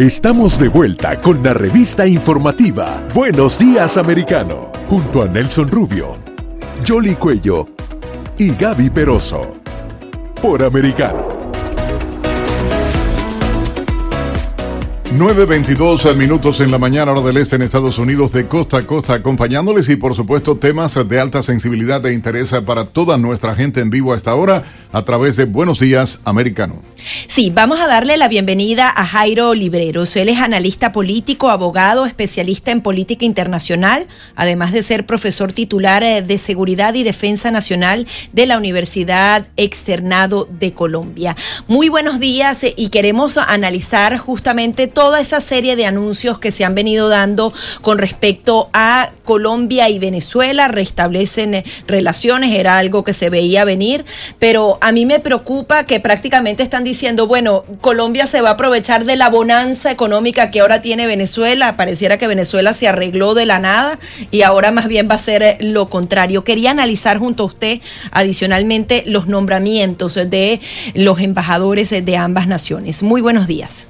[0.00, 6.16] Estamos de vuelta con la revista informativa Buenos Días Americano, junto a Nelson Rubio,
[6.88, 7.68] Jolly Cuello
[8.38, 9.58] y Gaby Peroso.
[10.40, 11.28] Por Americano.
[15.18, 19.12] 9.22 minutos en la mañana, hora del este en Estados Unidos, de costa a costa,
[19.12, 23.90] acompañándoles y por supuesto temas de alta sensibilidad e interés para toda nuestra gente en
[23.90, 24.62] vivo a esta hora
[24.92, 26.82] a través de Buenos Días Americano.
[27.26, 30.14] Sí, vamos a darle la bienvenida a Jairo Libreros.
[30.16, 34.06] Él es analista político, abogado, especialista en política internacional,
[34.36, 40.48] además de ser profesor titular eh, de Seguridad y Defensa Nacional de la Universidad Externado
[40.50, 41.36] de Colombia.
[41.68, 46.64] Muy buenos días eh, y queremos analizar justamente toda esa serie de anuncios que se
[46.64, 50.68] han venido dando con respecto a Colombia y Venezuela.
[50.68, 54.04] Restablecen eh, relaciones, era algo que se veía venir,
[54.38, 59.04] pero a mí me preocupa que prácticamente están diciendo, bueno, Colombia se va a aprovechar
[59.04, 61.76] de la bonanza económica que ahora tiene Venezuela.
[61.76, 63.98] Pareciera que Venezuela se arregló de la nada
[64.30, 66.44] y ahora más bien va a ser eh, lo contrario.
[66.44, 70.60] Quería analizar junto a usted adicionalmente los nombramientos de
[70.94, 73.02] los embajadores de ambas naciones.
[73.02, 73.86] Muy buenos días.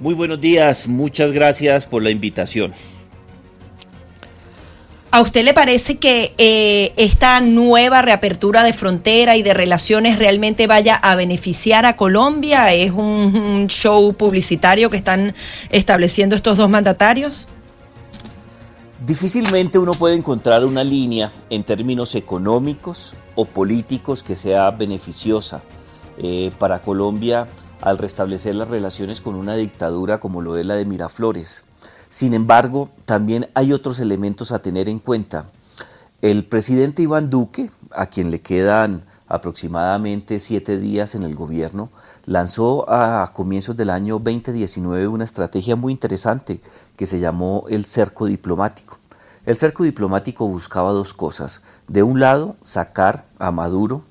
[0.00, 2.72] Muy buenos días, muchas gracias por la invitación.
[5.14, 10.66] ¿A usted le parece que eh, esta nueva reapertura de frontera y de relaciones realmente
[10.66, 12.74] vaya a beneficiar a Colombia?
[12.74, 15.32] ¿Es un, show publicitario que están
[15.70, 17.46] estableciendo estos dos mandatarios?
[19.06, 25.62] Difícilmente uno puede encontrar una línea en términos económicos o políticos que sea beneficiosa
[26.18, 27.46] eh, para Colombia
[27.80, 31.66] al restablecer las relaciones con una dictadura como lo es la de Miraflores.
[32.14, 35.46] Sin embargo, también hay otros elementos a tener en cuenta.
[36.22, 41.90] El presidente Iván Duque, a quien le quedan aproximadamente siete días en el gobierno,
[42.24, 46.60] lanzó a comienzos del año 2019 una estrategia muy interesante
[46.96, 48.98] que se llamó el cerco diplomático.
[49.44, 51.62] El cerco diplomático buscaba dos cosas.
[51.88, 54.04] De un lado, sacar a Maduro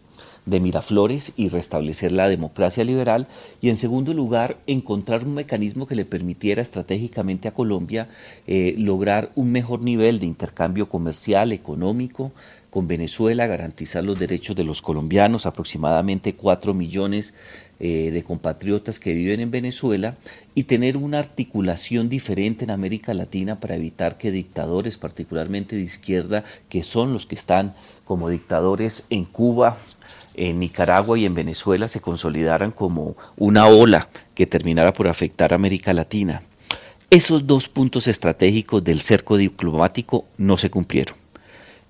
[0.45, 3.27] de Miraflores y restablecer la democracia liberal.
[3.61, 8.09] Y en segundo lugar encontrar un mecanismo que le permitiera estratégicamente a Colombia
[8.47, 12.31] eh, lograr un mejor nivel de intercambio comercial, económico
[12.69, 17.35] con Venezuela, garantizar los derechos de los colombianos, aproximadamente 4 millones
[17.79, 20.15] eh, de compatriotas que viven en Venezuela
[20.55, 26.43] y tener una articulación diferente en América Latina para evitar que dictadores, particularmente de izquierda,
[26.67, 27.75] que son los que están
[28.05, 29.77] como dictadores en Cuba,
[30.35, 35.55] en Nicaragua y en Venezuela se consolidaran como una ola que terminara por afectar a
[35.55, 36.41] América Latina.
[37.09, 41.15] Esos dos puntos estratégicos del cerco diplomático no se cumplieron.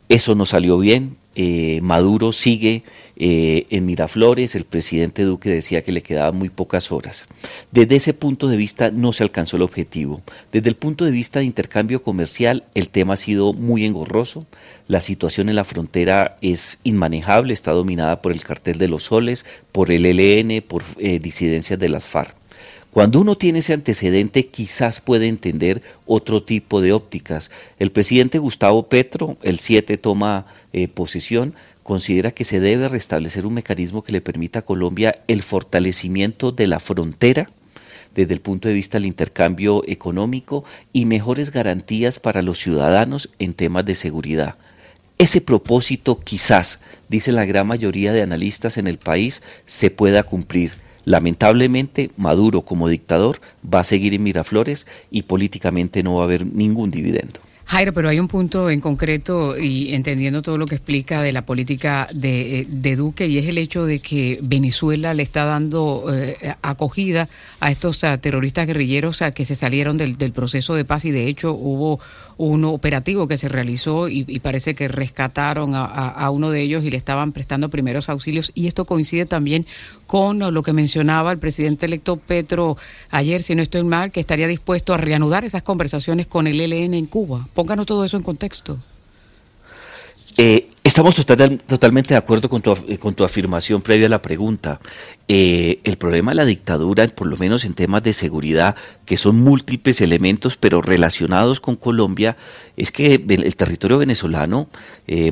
[0.10, 2.84] Eso no salió bien, eh, Maduro sigue
[3.16, 7.28] eh, en Miraflores, el presidente Duque decía que le quedaban muy pocas horas.
[7.72, 10.22] Desde ese punto de vista no se alcanzó el objetivo.
[10.52, 14.46] Desde el punto de vista de intercambio comercial, el tema ha sido muy engorroso.
[14.88, 19.46] La situación en la frontera es inmanejable, está dominada por el cartel de los soles,
[19.72, 22.43] por el ELN, por eh, disidencias de las FARC.
[22.94, 27.50] Cuando uno tiene ese antecedente, quizás puede entender otro tipo de ópticas.
[27.80, 33.56] El presidente Gustavo Petro, el 7 toma eh, posesión, considera que se debe restablecer un
[33.56, 37.50] mecanismo que le permita a Colombia el fortalecimiento de la frontera
[38.14, 43.56] desde el punto de vista del intercambio económico y mejores garantías para los ciudadanos en
[43.56, 44.56] temas de seguridad.
[45.18, 50.83] Ese propósito quizás, dice la gran mayoría de analistas en el país, se pueda cumplir
[51.06, 56.46] Lamentablemente, Maduro como dictador va a seguir en Miraflores y políticamente no va a haber
[56.46, 57.40] ningún dividendo.
[57.66, 61.46] Jairo, pero hay un punto en concreto y entendiendo todo lo que explica de la
[61.46, 66.56] política de, eh, Duque y es el hecho de que Venezuela le está dando eh,
[66.62, 67.30] acogida
[67.60, 71.54] a estos terroristas guerrilleros a que se salieron del, proceso de paz y de hecho
[71.54, 72.00] hubo
[72.38, 76.98] un operativo que se realizó y, parece que rescataron a, uno de ellos y le
[76.98, 79.66] estaban prestando primeros auxilios y esto coincide también
[80.06, 82.78] con lo que mencionaba el presidente electo Petro
[83.10, 86.94] ayer, si no estoy mal, que estaría dispuesto a reanudar esas conversaciones con el ELN
[86.94, 87.48] en Cuba.
[87.54, 88.80] Pónganos todo eso en contexto.
[90.38, 94.82] Eh, Estamos totalmente de acuerdo con tu, eh, con tu, afirmación previa a la pregunta.
[95.30, 99.38] Eh, el problema de la dictadura, por lo menos en temas de seguridad, que son
[99.38, 102.36] múltiples elementos, pero relacionados con Colombia,
[102.76, 104.68] es que el territorio venezolano,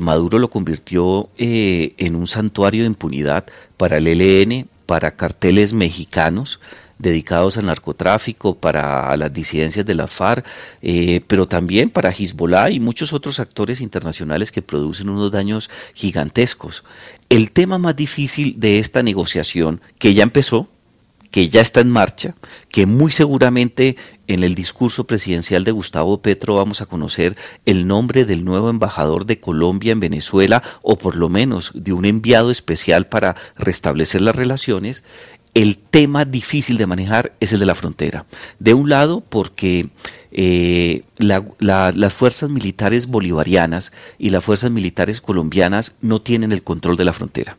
[0.00, 3.44] Maduro lo convirtió en un santuario de impunidad
[3.76, 6.60] para el ELN, para carteles mexicanos,
[7.02, 10.46] dedicados al narcotráfico, para las disidencias de la FARC,
[10.80, 16.84] eh, pero también para Hezbollah y muchos otros actores internacionales que producen unos daños gigantescos.
[17.28, 20.68] El tema más difícil de esta negociación, que ya empezó,
[21.32, 22.34] que ya está en marcha,
[22.70, 23.96] que muy seguramente
[24.28, 29.24] en el discurso presidencial de Gustavo Petro vamos a conocer el nombre del nuevo embajador
[29.24, 34.36] de Colombia en Venezuela o por lo menos de un enviado especial para restablecer las
[34.36, 35.04] relaciones,
[35.54, 38.26] el tema difícil de manejar es el de la frontera.
[38.58, 39.88] De un lado, porque
[40.30, 47.04] eh, las fuerzas militares bolivarianas y las fuerzas militares colombianas no tienen el control de
[47.04, 47.58] la frontera.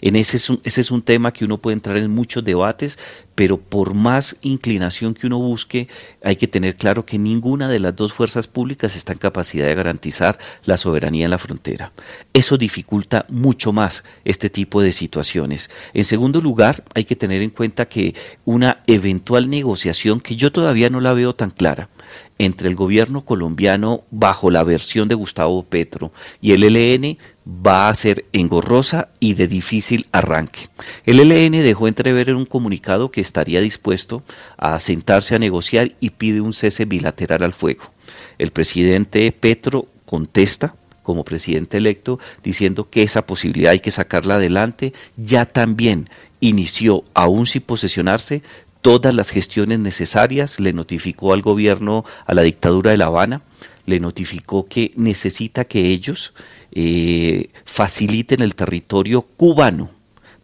[0.00, 2.98] En ese es, un, ese es un tema que uno puede entrar en muchos debates,
[3.34, 5.88] pero por más inclinación que uno busque,
[6.22, 9.74] hay que tener claro que ninguna de las dos fuerzas públicas está en capacidad de
[9.74, 11.92] garantizar la soberanía en la frontera.
[12.32, 15.70] Eso dificulta mucho más este tipo de situaciones.
[15.94, 18.14] En segundo lugar, hay que tener en cuenta que
[18.44, 21.88] una eventual negociación, que yo todavía no la veo tan clara,
[22.38, 27.94] entre el gobierno colombiano bajo la versión de Gustavo Petro y el ELN va a
[27.94, 30.68] ser engorrosa y de difícil arranque.
[31.04, 34.22] El ELN dejó entrever en un comunicado que estaría dispuesto
[34.56, 37.84] a sentarse a negociar y pide un cese bilateral al fuego.
[38.38, 44.92] El presidente Petro contesta como presidente electo diciendo que esa posibilidad hay que sacarla adelante,
[45.16, 46.10] ya también
[46.40, 48.42] inició, aún sin posesionarse,
[48.82, 53.42] todas las gestiones necesarias, le notificó al gobierno, a la dictadura de La Habana,
[53.86, 56.34] le notificó que necesita que ellos
[56.72, 59.90] eh, faciliten el territorio cubano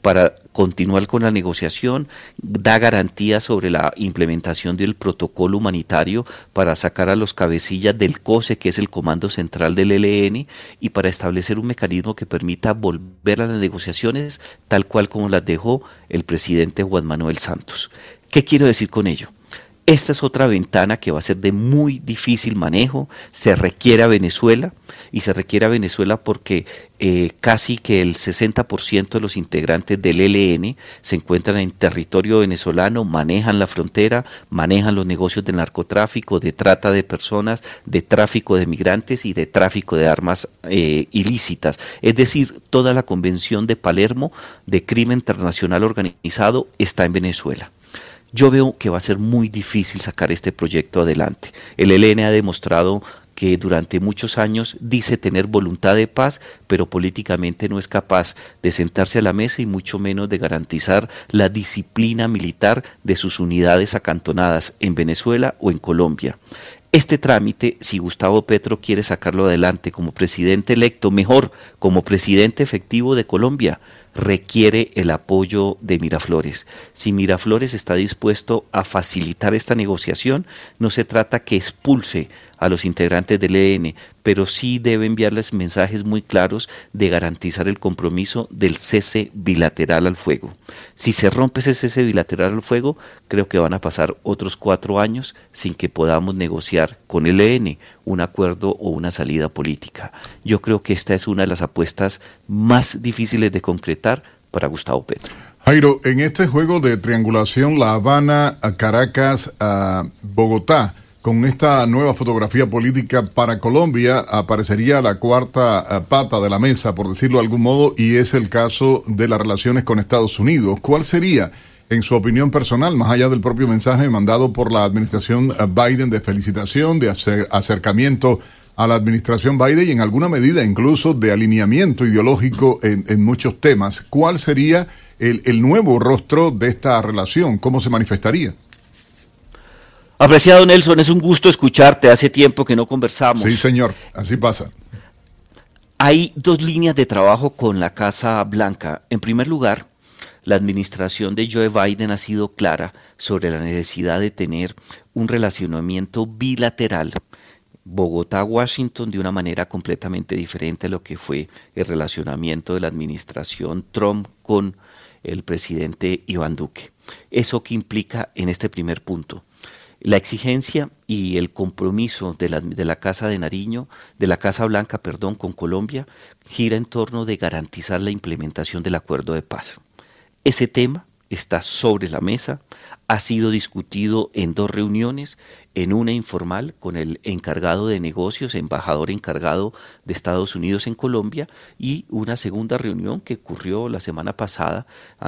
[0.03, 7.09] para continuar con la negociación, da garantías sobre la implementación del protocolo humanitario para sacar
[7.09, 10.49] a los cabecillas del COSE, que es el Comando Central del ELN,
[10.81, 15.45] y para establecer un mecanismo que permita volver a las negociaciones tal cual como las
[15.45, 17.91] dejó el presidente Juan Manuel Santos.
[18.29, 19.29] ¿Qué quiero decir con ello?
[19.85, 23.09] Esta es otra ventana que va a ser de muy difícil manejo.
[23.33, 24.73] Se requiere a Venezuela
[25.11, 26.67] y se requiere a Venezuela porque
[27.01, 33.05] eh, casi que el 60% de los integrantes del ELN se encuentran en territorio venezolano,
[33.05, 38.67] manejan la frontera, manejan los negocios de narcotráfico, de trata de personas, de tráfico de
[38.67, 41.81] migrantes y de tráfico de armas eh, ilícitas.
[42.03, 44.31] Es decir, toda la Convención de Palermo
[44.65, 47.73] de Crimen Internacional Organizado está en Venezuela.
[48.33, 51.53] Yo veo que va a ser muy difícil sacar este proyecto adelante.
[51.77, 53.03] El ELN ha demostrado
[53.35, 58.73] que durante muchos años dice tener voluntad de paz, pero políticamente no es capaz de
[58.73, 63.95] sentarse a la mesa y mucho menos de garantizar la disciplina militar de sus unidades
[63.95, 66.39] acantonadas en Venezuela o en Colombia.
[66.95, 73.15] Este trámite, si Gustavo Petro quiere sacarlo adelante como presidente electo, mejor como presidente efectivo
[73.15, 73.81] de Colombia,
[74.15, 76.67] requiere el apoyo de Miraflores.
[76.93, 80.47] Si Miraflores está dispuesto a facilitar esta negociación,
[80.79, 82.29] no se trata que expulse
[82.63, 87.81] a los integrantes del EN, pero sí debe enviarles mensajes muy claros de garantizar el
[87.81, 90.55] compromiso del cese bilateral al fuego.
[90.95, 95.01] Si se rompe ese cese bilateral al fuego, creo que van a pasar otros cuatro
[95.01, 100.13] años sin que podamos negociar con el EN un acuerdo o una salida política.
[100.45, 104.23] Yo creo que esta es una de las apuestas más difíciles de concretar
[104.53, 105.35] para Gustavo Petro.
[105.65, 112.15] Jairo, en este juego de triangulación La Habana, a Caracas, a Bogotá, con esta nueva
[112.15, 117.45] fotografía política para Colombia aparecería la cuarta eh, pata de la mesa, por decirlo de
[117.45, 120.79] algún modo, y es el caso de las relaciones con Estados Unidos.
[120.83, 121.53] ¿Cuál sería,
[121.91, 126.11] en su opinión personal, más allá del propio mensaje mandado por la administración eh, Biden
[126.11, 127.15] de felicitación, de
[127.51, 128.41] acercamiento
[128.75, 134.01] a la administración Biden y en alguna medida incluso de alineamiento ideológico en, muchos temas?
[134.01, 134.89] ¿Cuál sería
[135.21, 137.59] el nuevo rostro de esta relación?
[137.59, 138.55] ¿Cómo se manifestaría?
[140.19, 142.11] Apreciado Nelson, es un gusto escucharte.
[142.11, 143.43] Hace tiempo que no conversamos.
[143.43, 144.71] Sí, señor, así pasa.
[145.99, 149.03] Hay dos líneas de trabajo con la Casa Blanca.
[149.11, 149.87] En primer lugar,
[150.45, 154.75] la administración de Joe Biden ha sido clara sobre la necesidad de tener
[155.15, 157.13] un relacionamiento bilateral
[157.85, 163.85] Bogotá-Washington de una manera completamente diferente a lo que fue el relacionamiento de la administración
[163.91, 164.77] Trump con
[165.23, 166.93] el presidente Iván Duque.
[167.31, 169.45] ¿Eso qué implica en este primer punto?
[170.05, 174.67] La exigencia y el compromiso de la, de la, Casa de Nariño, de la Casa
[174.67, 176.07] Blanca, perdón, con Colombia,
[176.45, 179.81] gira en torno de garantizar la implementación del acuerdo de paz.
[180.43, 182.61] Ese tema está sobre la mesa,
[183.09, 185.39] ha sido discutido en dos reuniones,
[185.75, 189.73] en una informal con el encargado de negocios, embajador encargado
[190.05, 191.49] de Estados Unidos en Colombia,
[191.79, 194.87] y una segunda reunión que ocurrió la semana pasada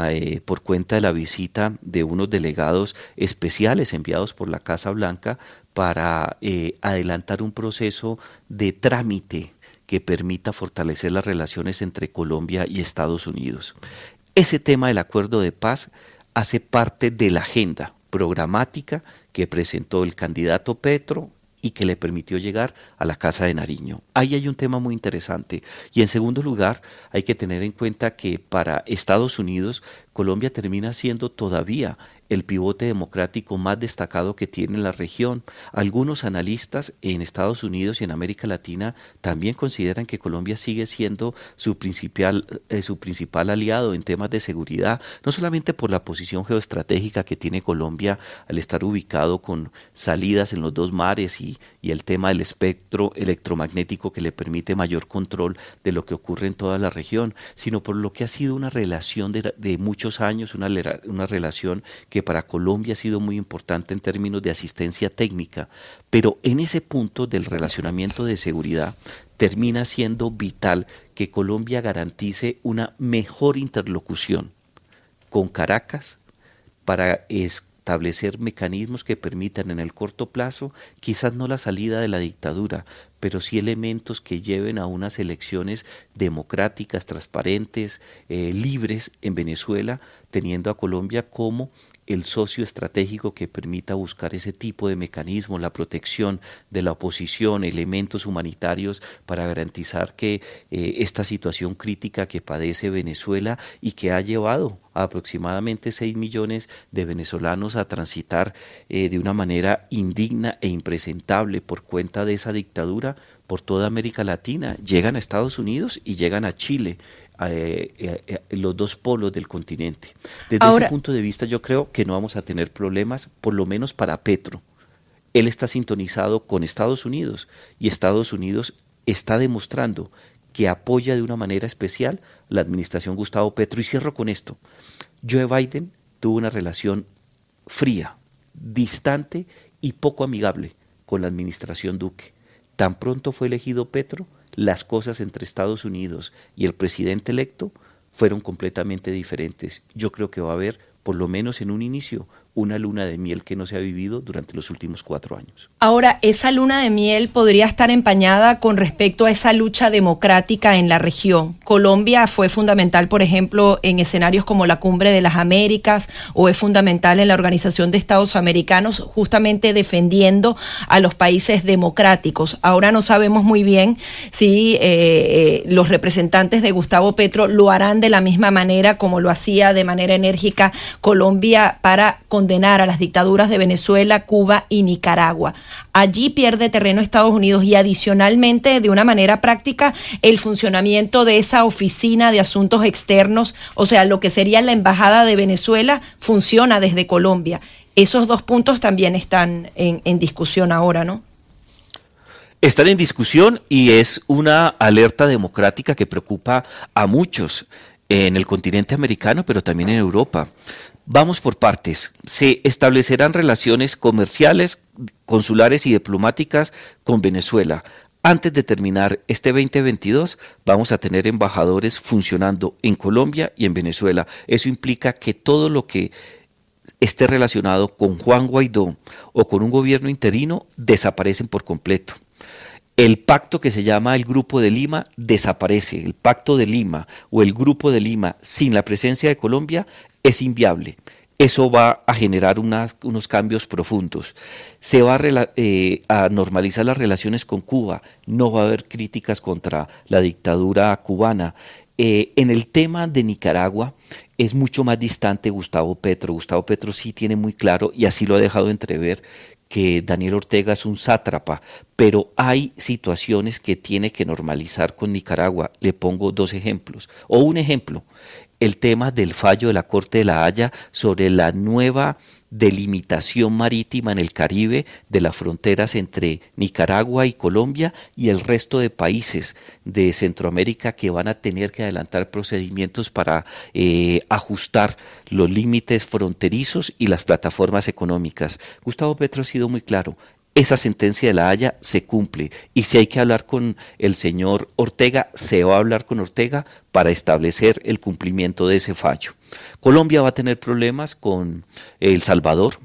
[0.09, 5.39] eh, por cuenta de la visita de unos delegados especiales enviados por la Casa Blanca
[5.73, 9.53] para eh, adelantar un proceso de trámite
[9.87, 13.77] que permita fortalecer las relaciones entre Colombia y Estados Unidos.
[14.35, 15.91] Ese tema del acuerdo de paz
[16.33, 19.03] hace parte de la agenda programática
[19.33, 21.31] que presentó el candidato Petro
[21.61, 23.99] y que le permitió llegar a la Casa de Nariño.
[24.15, 25.65] Ahí hay un tema muy interesante.
[25.93, 26.81] Y en segundo lugar,
[27.11, 32.87] hay que tener en cuenta que para Estados Unidos, Colombia termina siendo todavía el pivote
[32.87, 35.43] democrático más destacado que tiene la región.
[35.73, 41.35] Algunos analistas en Estados Unidos y en América Latina también consideran que Colombia sigue siendo
[41.57, 46.45] su principal, eh, su principal aliado en temas de seguridad, no solamente por la posición
[46.45, 51.91] geoestratégica que tiene Colombia al estar ubicado con salidas en los dos mares y, y
[51.91, 56.55] el tema del espectro electromagnético que le permite mayor control de lo que ocurre en
[56.55, 60.55] toda la región, sino por lo que ha sido una relación de, de muchos años,
[60.55, 60.69] una,
[61.05, 61.83] una relación
[62.15, 65.69] que para Colombia ha sido muy importante en términos de asistencia técnica,
[66.11, 68.95] pero en ese punto del relacionamiento de seguridad
[69.37, 74.53] termina siendo vital que Colombia garantice una mejor interlocución
[75.29, 76.21] con Caracas
[76.85, 82.21] para establecer mecanismos que permitan en el corto plazo, quizás no la salida de la
[82.21, 82.85] dictadura,
[83.25, 89.99] pero sí elementos que lleven a unas elecciones democráticas, transparentes, eh, libres en Venezuela,
[90.31, 91.71] teniendo a Colombia como
[92.07, 96.41] el socio estratégico que permita buscar ese tipo de mecanismo, la protección
[96.71, 103.59] de la oposición, elementos humanitarios para garantizar que eh, esta situación crítica que padece Venezuela
[103.81, 108.55] y que ha llevado a aproximadamente 6 millones de venezolanos a transitar
[108.89, 113.14] eh, de una manera indigna e impresentable por cuenta de esa dictadura
[113.47, 116.99] por toda América Latina, llegan a Estados Unidos y llegan a Chile
[117.41, 120.15] eh, eh, los dos polos del continente.
[120.49, 123.67] Desde ese punto de vista yo creo que no vamos a tener problemas, por lo
[123.67, 124.63] menos para Petro.
[125.33, 128.75] Él está sintonizado con Estados Unidos y Estados Unidos
[129.07, 130.11] está demostrando
[130.53, 133.81] que apoya de una manera especial la administración Gustavo Petro.
[133.81, 134.57] Y cierro con esto.
[135.29, 137.07] Joe Biden tuvo una relación
[137.67, 138.17] fría,
[138.55, 139.47] distante
[139.81, 142.33] y poco amigable con la administración Duque.
[142.77, 147.73] Tan pronto fue elegido Petro, las cosas entre Estados Unidos y el presidente electo
[148.11, 149.83] fueron completamente diferentes.
[149.95, 153.19] Yo creo que va a haber, por lo menos en un inicio, una luna de
[153.19, 155.71] miel que no se ha vivido durante los últimos cuatro años.
[155.81, 160.89] Ahora, esa luna de miel podría estar empañada con respecto a esa lucha democrática en
[160.89, 161.57] la región.
[161.65, 166.57] Colombia fue fundamental, por ejemplo, en escenarios como la Cumbre de las Américas o es
[166.57, 170.57] fundamental en la Organización de Estados Americanos, justamente defendiendo
[170.89, 172.59] a los países democráticos.
[172.63, 173.99] Ahora no sabemos muy bien
[174.31, 179.19] si eh, eh, los representantes de Gustavo Petro lo harán de la misma manera como
[179.19, 184.83] lo hacía de manera enérgica Colombia para condenar a las dictaduras de Venezuela, Cuba y
[184.83, 185.55] Nicaragua.
[185.95, 191.65] Allí pierde terreno Estados Unidos y adicionalmente, de una manera práctica, el funcionamiento de esa
[191.65, 197.07] oficina de asuntos externos, o sea, lo que sería la Embajada de Venezuela, funciona desde
[197.07, 197.63] Colombia.
[197.97, 201.23] Esos dos puntos también están en, en discusión ahora, ¿no?
[202.61, 207.65] Están en discusión y es una alerta democrática que preocupa a muchos
[208.11, 210.49] en el continente americano, pero también en Europa.
[211.07, 212.15] Vamos por partes.
[212.25, 214.85] Se establecerán relaciones comerciales,
[215.27, 217.85] consulares y diplomáticas con Venezuela.
[218.23, 224.27] Antes de terminar este 2022, vamos a tener embajadores funcionando en Colombia y en Venezuela.
[224.47, 226.11] Eso implica que todo lo que
[227.01, 228.97] esté relacionado con Juan Guaidó
[229.35, 232.15] o con un gobierno interino desaparecen por completo
[232.97, 236.03] el pacto que se llama el Grupo de Lima desaparece.
[236.03, 239.87] El pacto de Lima o el Grupo de Lima sin la presencia de Colombia
[240.25, 240.97] es inviable.
[241.37, 244.35] Eso va a generar unos cambios profundos.
[244.79, 245.19] Se va
[245.57, 248.03] eh, a, normalizar las relaciones con Cuba.
[248.27, 251.55] No va a haber críticas contra la dictadura cubana.
[251.99, 253.95] Eh, en el tema de Nicaragua
[254.39, 256.33] es mucho más distante Gustavo Petro.
[256.33, 259.23] Gustavo Petro sí tiene muy claro, y así lo ha dejado entrever,
[259.69, 261.63] que Daniel Ortega es un sátrapa,
[261.97, 265.71] pero hay situaciones que tiene que normalizar con Nicaragua.
[265.81, 268.05] Le pongo dos ejemplos, o un ejemplo.
[268.65, 272.17] El tema del fallo de la Corte de la Haya sobre la nueva
[272.51, 278.79] delimitación marítima en el Caribe de las fronteras entre Nicaragua y Colombia y el resto
[278.79, 283.45] de países de Centroamérica que van a tener que adelantar procedimientos para
[283.75, 284.97] eh, ajustar
[285.29, 288.59] los límites fronterizos y las plataformas económicas.
[288.85, 290.17] Gustavo Petro ha sido muy claro,
[290.55, 292.51] esa sentencia de la Haya se cumple.
[292.75, 296.65] Y si hay que hablar con el señor Ortega, se va a hablar con Ortega
[296.93, 299.33] para establecer el cumplimiento de ese fallo.
[299.81, 301.65] Colombia va a tener problemas con
[302.01, 302.79] El Salvador.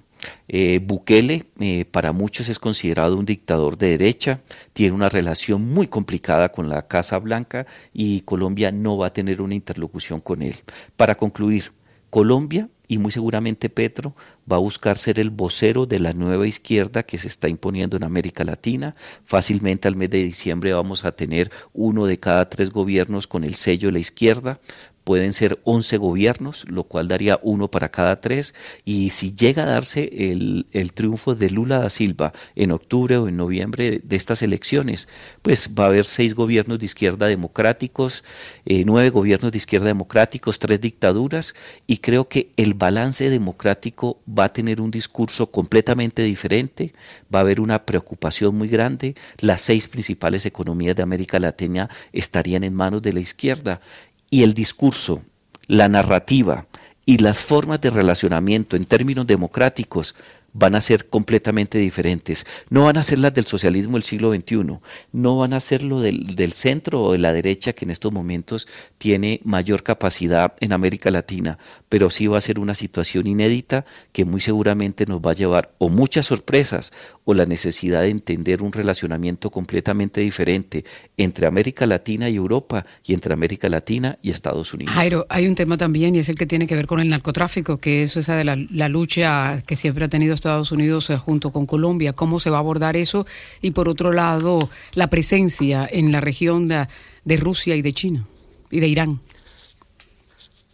[0.49, 4.41] Eh, Bukele eh, para muchos es considerado un dictador de derecha,
[4.73, 9.41] tiene una relación muy complicada con la Casa Blanca y Colombia no va a tener
[9.41, 10.55] una interlocución con él.
[10.97, 11.71] Para concluir,
[12.09, 14.15] Colombia y muy seguramente Petro
[14.51, 18.03] va a buscar ser el vocero de la nueva izquierda que se está imponiendo en
[18.03, 18.95] América Latina.
[19.23, 23.53] Fácilmente al mes de diciembre vamos a tener uno de cada tres gobiernos con el
[23.53, 24.59] sello de la izquierda
[25.09, 28.53] pueden ser 11 gobiernos, lo cual daría uno para cada tres,
[28.85, 33.35] y si llega a darse el, triunfo de Lula da Silva en octubre o en
[33.35, 35.07] noviembre de estas elecciones,
[35.41, 38.23] pues va a haber seis gobiernos de izquierda democráticos,
[38.67, 41.55] eh, nueve gobiernos de izquierda democráticos, tres dictaduras,
[41.87, 46.93] y creo que el balance democrático va a tener un discurso completamente diferente,
[47.33, 52.63] va a haber una preocupación muy grande, las seis principales economías de América Latina estarían
[52.63, 53.81] en manos de la izquierda
[54.29, 55.21] y el discurso,
[55.67, 56.65] la narrativa
[57.05, 60.15] y las formas de relacionamiento en términos democráticos
[60.53, 62.45] van a ser completamente diferentes.
[62.69, 64.79] No van a ser las del socialismo del siglo XXI,
[65.11, 68.11] no van a ser lo del, del, centro o de la derecha que en estos
[68.11, 73.85] momentos tiene mayor capacidad en América Latina, pero sí va a ser una situación inédita
[74.11, 76.91] que muy seguramente nos va a llevar o muchas sorpresas
[77.25, 80.85] o la necesidad de entender un relacionamiento completamente diferente
[81.17, 84.93] entre América Latina y Europa y entre América Latina y Estados Unidos.
[84.93, 87.77] Jairo, hay un tema también y es el que tiene que ver con el narcotráfico,
[87.77, 91.51] que es esa de la, la lucha que siempre ha tenido Estados Unidos eh, junto
[91.51, 93.25] con Colombia, cómo se va a abordar eso
[93.61, 98.25] y por otro lado la presencia en la región de, Rusia y de China
[98.71, 99.19] y de Irán.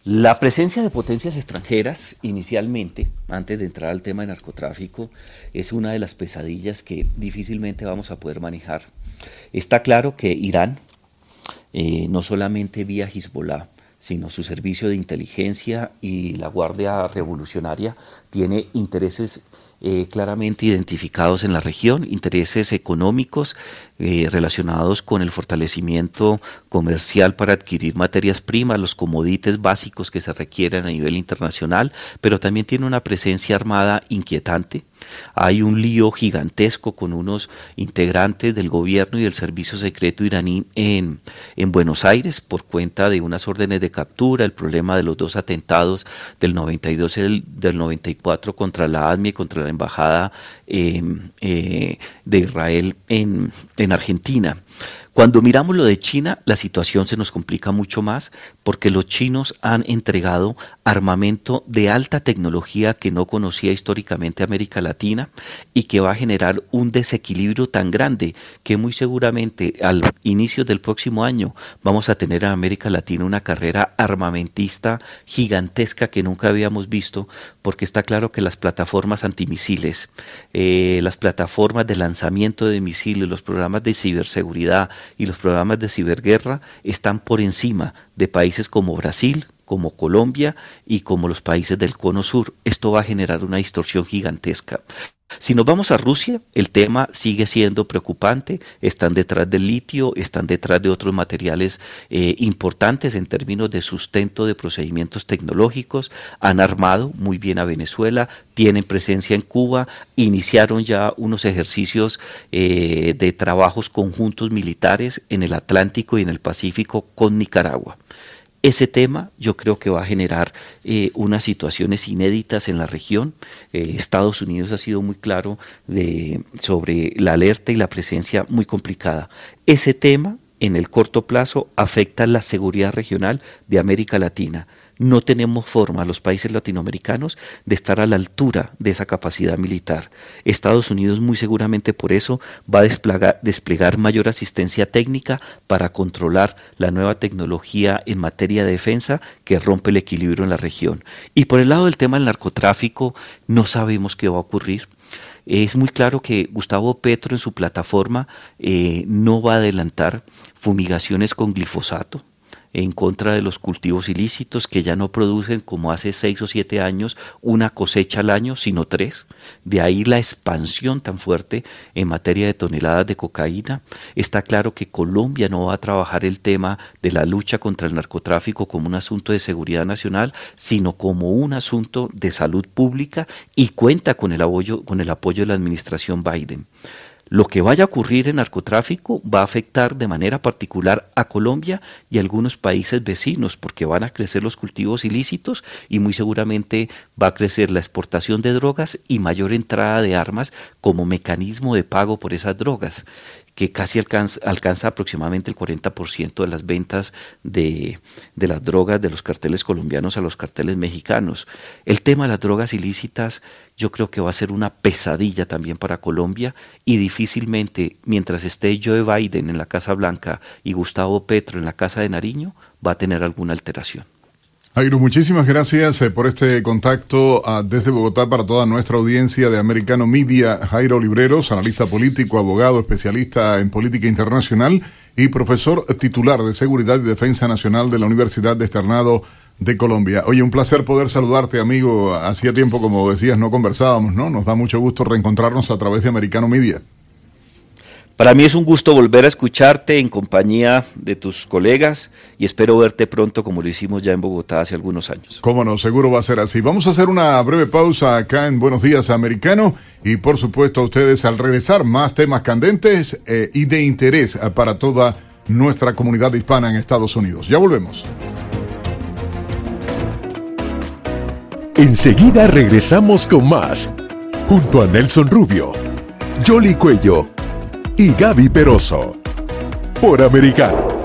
[0.04, 5.10] La presencia de potencias extranjeras inicialmente, antes de entrar al tema de narcotráfico,
[5.52, 8.82] es una de las pesadillas que difícilmente vamos a poder manejar.
[9.52, 10.78] Está claro que Irán,
[11.72, 17.96] eh, no solamente vía Hezbollah, sino su servicio de inteligencia y la Guardia Revolucionaria,
[18.30, 19.42] tiene intereses
[19.80, 23.56] eh, claramente identificados en la región, intereses económicos
[23.98, 30.32] eh, relacionados con el fortalecimiento comercial para adquirir materias primas, los comodites básicos que se
[30.32, 34.84] requieren a nivel internacional, pero también tiene una presencia armada inquietante
[35.34, 41.20] hay un lío gigantesco con unos integrantes del gobierno y del servicio secreto iraní en,
[41.56, 45.36] en Buenos Aires por cuenta de unas órdenes de captura, el problema de los dos
[45.36, 46.06] atentados
[46.40, 50.32] del 92 y del 94 contra la ADMI y contra la embajada
[50.66, 54.56] em, eh, de Israel en Argentina.
[55.16, 59.54] Cuando miramos lo de China, la situación se nos complica mucho más porque los chinos
[59.62, 65.30] han entregado armamento de alta tecnología que no conocía históricamente América Latina
[65.72, 70.82] y que va a generar un desequilibrio tan grande que muy seguramente al inicio del
[70.82, 76.90] próximo año vamos a tener en América Latina una carrera armamentista gigantesca que nunca habíamos
[76.90, 77.26] visto
[77.62, 80.10] porque está claro que las plataformas antimisiles,
[80.52, 85.88] eh, las plataformas de lanzamiento de misiles, los programas de ciberseguridad, y los programas de
[85.88, 91.96] ciberguerra están por encima de países como Brasil, como Colombia y como los países del
[91.96, 92.54] cono sur.
[92.64, 94.80] Esto va a generar una distorsión gigantesca.
[95.38, 98.60] Si nos vamos a Rusia, el tema sigue siendo preocupante.
[98.80, 104.46] Están detrás del litio, están detrás de otros materiales eh, importantes en términos de sustento
[104.46, 106.10] de procedimientos tecnológicos.
[106.40, 112.20] Han armado muy bien a Venezuela, tienen presencia en Cuba, iniciaron ya unos ejercicios
[112.52, 117.98] eh, de trabajos conjuntos militares en el Atlántico y en el Pacífico con Nicaragua.
[118.66, 120.52] Ese tema yo creo que va a generar
[120.82, 123.32] eh, unas situaciones inéditas en la región.
[123.72, 125.56] Eh, Estados Unidos ha sido muy claro
[126.60, 129.30] sobre la alerta y la presencia muy complicada.
[129.66, 134.66] Ese tema en el corto plazo afecta la seguridad regional de América Latina
[134.98, 140.10] no tenemos forma, los países latinoamericanos, de estar a la altura de esa capacidad militar.
[140.44, 142.40] Estados Unidos muy seguramente por eso
[142.72, 149.20] va a desplegar, mayor asistencia técnica para controlar la nueva tecnología en materia de defensa
[149.44, 151.04] que rompe el equilibrio en la región.
[151.34, 153.14] Y por el lado del tema del narcotráfico,
[153.46, 154.88] no sabemos qué va a ocurrir.
[155.44, 158.26] Es muy claro que Gustavo Petro en su plataforma
[158.58, 162.24] eh, no va a adelantar fumigaciones con glifosato
[162.76, 166.82] en contra de los cultivos ilícitos que ya no producen como hace seis o siete
[166.82, 169.26] años una cosecha al año, sino tres.
[169.64, 173.80] De ahí la expansión tan fuerte en materia de toneladas de cocaína.
[174.14, 177.94] Está claro que Colombia no va a trabajar el tema de la lucha contra el
[177.94, 183.68] narcotráfico como un asunto de seguridad nacional, sino como un asunto de salud pública y
[183.68, 186.66] cuenta con el apoyo, con el apoyo de la administración Biden.
[187.28, 191.80] Lo que vaya a ocurrir en narcotráfico va a afectar de manera particular a Colombia
[192.08, 196.88] y algunos países vecinos, porque van a crecer los cultivos ilícitos y muy seguramente
[197.20, 201.82] va a crecer la exportación de drogas y mayor entrada de armas como mecanismo de
[201.82, 203.04] pago por esas drogas
[203.56, 207.98] que casi alcanza, alcanza aproximadamente el 40% de las ventas de,
[208.34, 211.48] de, las drogas de los carteles colombianos a los carteles mexicanos.
[211.86, 213.40] El tema de las drogas ilícitas
[213.74, 218.78] yo creo que va a ser una pesadilla también para Colombia y difícilmente mientras esté
[218.82, 222.54] Joe Biden en la Casa Blanca y Gustavo Petro en la Casa de Nariño
[222.86, 224.04] va a tener alguna alteración.
[224.76, 229.56] Jairo, muchísimas gracias eh, por este contacto ah, desde Bogotá para toda nuestra audiencia de
[229.56, 230.58] Americano Media.
[230.66, 234.82] Jairo Libreros, analista político, abogado, especialista en política internacional
[235.16, 239.22] y profesor titular de Seguridad y Defensa Nacional de la Universidad de Externado
[239.58, 240.24] de Colombia.
[240.26, 242.14] Oye, un placer poder saludarte, amigo.
[242.14, 244.28] Hacía tiempo, como decías, no conversábamos, ¿no?
[244.28, 246.82] Nos da mucho gusto reencontrarnos a través de Americano Media.
[248.16, 252.78] Para mí es un gusto volver a escucharte en compañía de tus colegas y espero
[252.78, 255.38] verte pronto como lo hicimos ya en Bogotá hace algunos años.
[255.42, 256.62] Cómo no, seguro va a ser así.
[256.62, 260.84] Vamos a hacer una breve pausa acá en Buenos Días Americano y por supuesto a
[260.84, 265.14] ustedes al regresar más temas candentes eh, y de interés para toda
[265.48, 267.48] nuestra comunidad hispana en Estados Unidos.
[267.48, 268.06] Ya volvemos.
[271.74, 273.90] Enseguida regresamos con más,
[274.48, 275.72] junto a Nelson Rubio,
[276.46, 277.36] Jolly Cuello
[277.96, 279.16] y Gaby Peroso
[280.00, 280.95] por Americano.